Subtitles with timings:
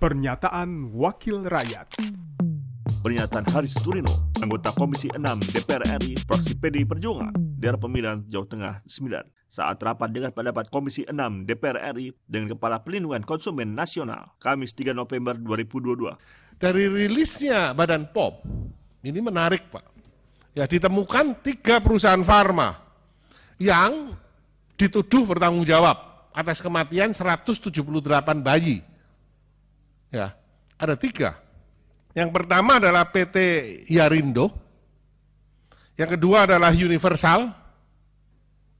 [0.00, 2.00] Pernyataan Wakil Rakyat
[3.04, 5.20] Pernyataan Haris Turino, anggota Komisi 6
[5.52, 11.04] DPR RI, fraksi PDI Perjuangan, daerah pemilihan Jawa Tengah 9, saat rapat dengan pendapat Komisi
[11.04, 16.16] 6 DPR RI dengan Kepala Pelindungan Konsumen Nasional, Kamis 3 November 2022.
[16.56, 18.40] Dari rilisnya Badan POM,
[19.04, 19.84] ini menarik Pak.
[20.56, 22.72] Ya, ditemukan tiga perusahaan farma
[23.60, 24.16] yang
[24.80, 27.68] dituduh bertanggung jawab atas kematian 178
[28.40, 28.80] bayi.
[30.10, 30.34] Ya,
[30.74, 31.38] ada tiga.
[32.10, 33.36] Yang pertama adalah PT
[33.86, 34.50] Yarindo,
[35.94, 37.54] yang kedua adalah Universal,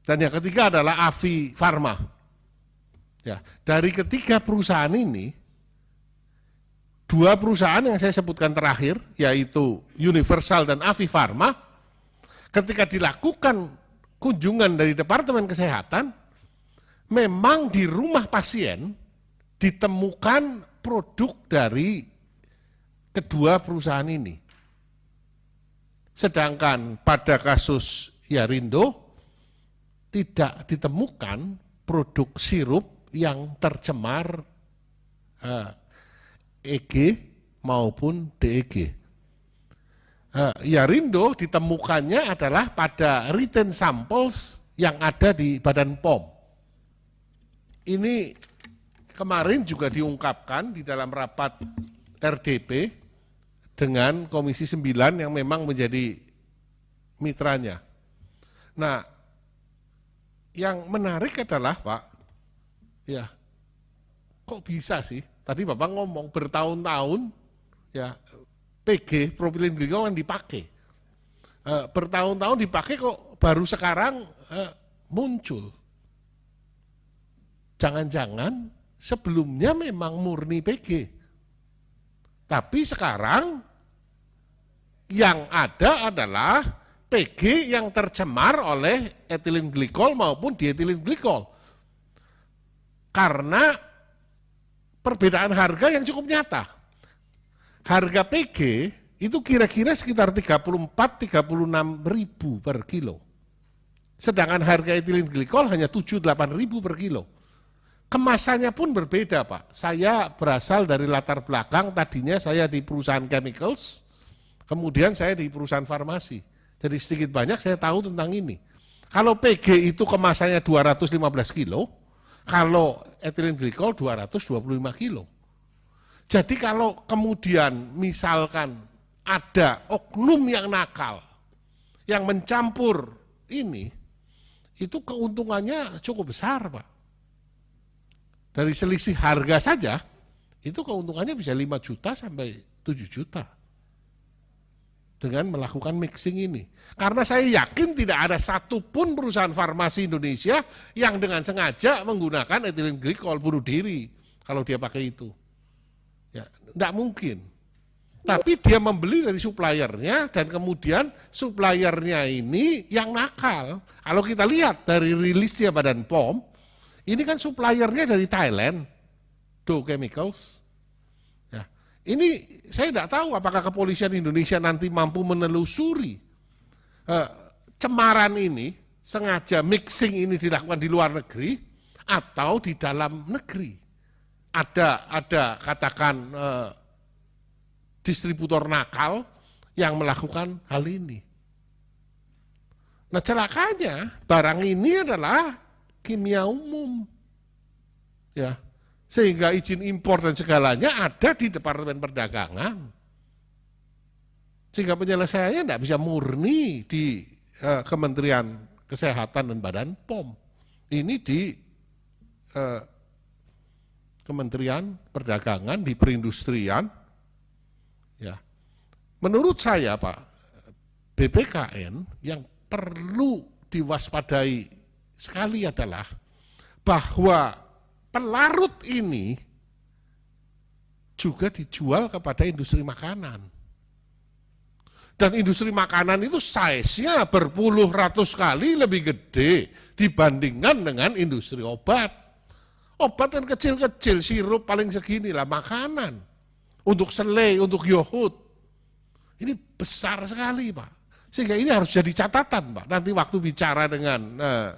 [0.03, 1.95] dan yang ketiga adalah Avi Pharma.
[3.23, 5.31] Ya, dari ketiga perusahaan ini,
[7.07, 11.55] dua perusahaan yang saya sebutkan terakhir, yaitu Universal dan Avi Pharma,
[12.51, 13.71] ketika dilakukan
[14.19, 16.11] kunjungan dari Departemen Kesehatan,
[17.11, 18.95] memang di rumah pasien
[19.61, 22.05] ditemukan produk dari
[23.13, 24.37] kedua perusahaan ini.
[26.13, 28.93] Sedangkan pada kasus Yarindo
[30.13, 31.57] tidak ditemukan
[31.87, 34.45] produk sirup yang tercemar
[35.41, 35.71] eh,
[36.77, 36.95] EG
[37.65, 38.75] maupun DEG.
[40.31, 46.23] Eh, Yarindo ditemukannya adalah pada written samples yang ada di Badan POM.
[47.85, 48.33] Ini
[49.21, 51.61] kemarin juga diungkapkan di dalam rapat
[52.17, 52.89] RDP
[53.77, 56.17] dengan Komisi 9 yang memang menjadi
[57.21, 57.85] mitranya.
[58.81, 59.05] Nah,
[60.57, 62.03] yang menarik adalah Pak,
[63.05, 63.29] ya
[64.49, 65.21] kok bisa sih?
[65.45, 67.29] Tadi Bapak ngomong bertahun-tahun
[67.93, 68.17] ya
[68.89, 70.65] PG propilin glikol yang dipakai.
[71.61, 74.61] E, bertahun-tahun dipakai kok baru sekarang e,
[75.13, 75.69] muncul.
[77.77, 81.09] Jangan-jangan sebelumnya memang murni PG.
[82.45, 83.65] Tapi sekarang
[85.09, 86.61] yang ada adalah
[87.09, 91.49] PG yang tercemar oleh etilen glikol maupun dietilen glikol.
[93.11, 93.75] Karena
[95.03, 96.63] perbedaan harga yang cukup nyata.
[97.83, 98.59] Harga PG
[99.19, 101.35] itu kira-kira sekitar 34-36
[102.07, 103.19] ribu per kilo.
[104.21, 106.23] Sedangkan harga etilen glikol hanya 7-8
[106.55, 107.40] ribu per kilo.
[108.11, 109.71] Kemasannya pun berbeda Pak.
[109.71, 114.03] Saya berasal dari latar belakang, tadinya saya di perusahaan chemicals,
[114.71, 116.39] Kemudian saya di perusahaan farmasi.
[116.79, 118.55] Jadi sedikit banyak saya tahu tentang ini.
[119.11, 121.19] Kalau PG itu kemasannya 215
[121.51, 121.91] kilo,
[122.47, 124.63] kalau etilen glikol 225
[124.95, 125.27] kilo.
[126.31, 128.79] Jadi kalau kemudian misalkan
[129.27, 131.19] ada oknum yang nakal,
[132.07, 133.11] yang mencampur
[133.51, 133.91] ini,
[134.79, 136.87] itu keuntungannya cukup besar Pak.
[138.51, 139.95] Dari selisih harga saja,
[140.61, 143.47] itu keuntungannya bisa 5 juta sampai 7 juta
[145.21, 146.65] dengan melakukan mixing ini.
[146.97, 150.65] Karena saya yakin tidak ada satupun perusahaan farmasi Indonesia
[150.97, 154.09] yang dengan sengaja menggunakan etilen glikol bunuh diri
[154.43, 155.29] kalau dia pakai itu.
[156.33, 157.45] Ya, tidak mungkin.
[158.21, 163.81] Tapi dia membeli dari suppliernya dan kemudian suppliernya ini yang nakal.
[163.81, 166.50] Kalau kita lihat dari rilisnya Badan POM,
[167.09, 168.85] ini kan suppliernya dari Thailand,
[169.65, 170.61] Do Chemicals.
[172.01, 172.29] Ini
[172.73, 176.17] saya tidak tahu apakah kepolisian Indonesia nanti mampu menelusuri
[177.05, 177.29] uh,
[177.77, 178.73] cemaran ini,
[179.05, 181.61] sengaja mixing ini dilakukan di luar negeri
[182.09, 183.77] atau di dalam negeri.
[184.51, 186.69] Ada ada katakan uh,
[188.01, 189.23] distributor nakal
[189.77, 191.21] yang melakukan hal ini.
[193.13, 195.53] Nah celakanya barang ini adalah
[196.01, 197.05] kimia umum.
[198.35, 198.57] Ya,
[199.11, 202.79] sehingga izin impor dan segalanya ada di Departemen Perdagangan.
[204.71, 207.27] Sehingga penyelesaiannya tidak bisa murni di
[207.67, 208.55] uh, Kementerian
[208.87, 210.31] Kesehatan dan Badan POM.
[210.95, 211.51] Ini di
[212.55, 212.81] uh,
[214.23, 216.87] Kementerian Perdagangan, di perindustrian.
[218.23, 218.39] Ya.
[219.19, 220.19] Menurut saya Pak,
[221.19, 224.80] BPKN yang perlu diwaspadai
[225.21, 226.09] sekali adalah
[226.81, 227.53] bahwa
[228.09, 229.37] pelarut ini
[231.21, 233.45] juga dijual kepada industri makanan.
[235.21, 242.09] Dan industri makanan itu size-nya berpuluh ratus kali lebih gede dibandingkan dengan industri obat.
[242.97, 246.17] Obat kan kecil-kecil, sirup paling segini lah, makanan.
[246.89, 248.33] Untuk selai, untuk yohut.
[249.37, 250.89] Ini besar sekali Pak.
[251.29, 252.87] Sehingga ini harus jadi catatan Pak.
[252.89, 254.71] Nanti waktu bicara dengan eh,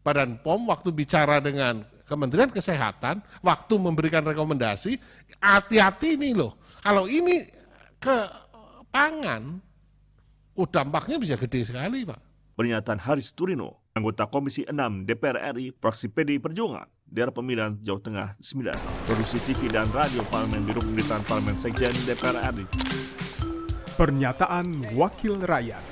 [0.00, 4.98] Badan POM, waktu bicara dengan Kementerian Kesehatan waktu memberikan rekomendasi
[5.38, 6.58] hati-hati nih loh.
[6.82, 7.46] Kalau ini
[8.02, 8.26] ke
[8.90, 9.62] pangan,
[10.58, 12.18] oh dampaknya bisa gede sekali Pak.
[12.58, 18.28] Pernyataan Haris Turino, anggota Komisi 6 DPR RI, fraksi PDI Perjuangan, daerah pemilihan Jawa Tengah
[18.42, 22.66] 9, produksi TV dan radio Parlemen Biro Pemerintahan Parlemen Sekjen DPR RI.
[23.94, 25.84] Pernyataan Wakil Rakyat.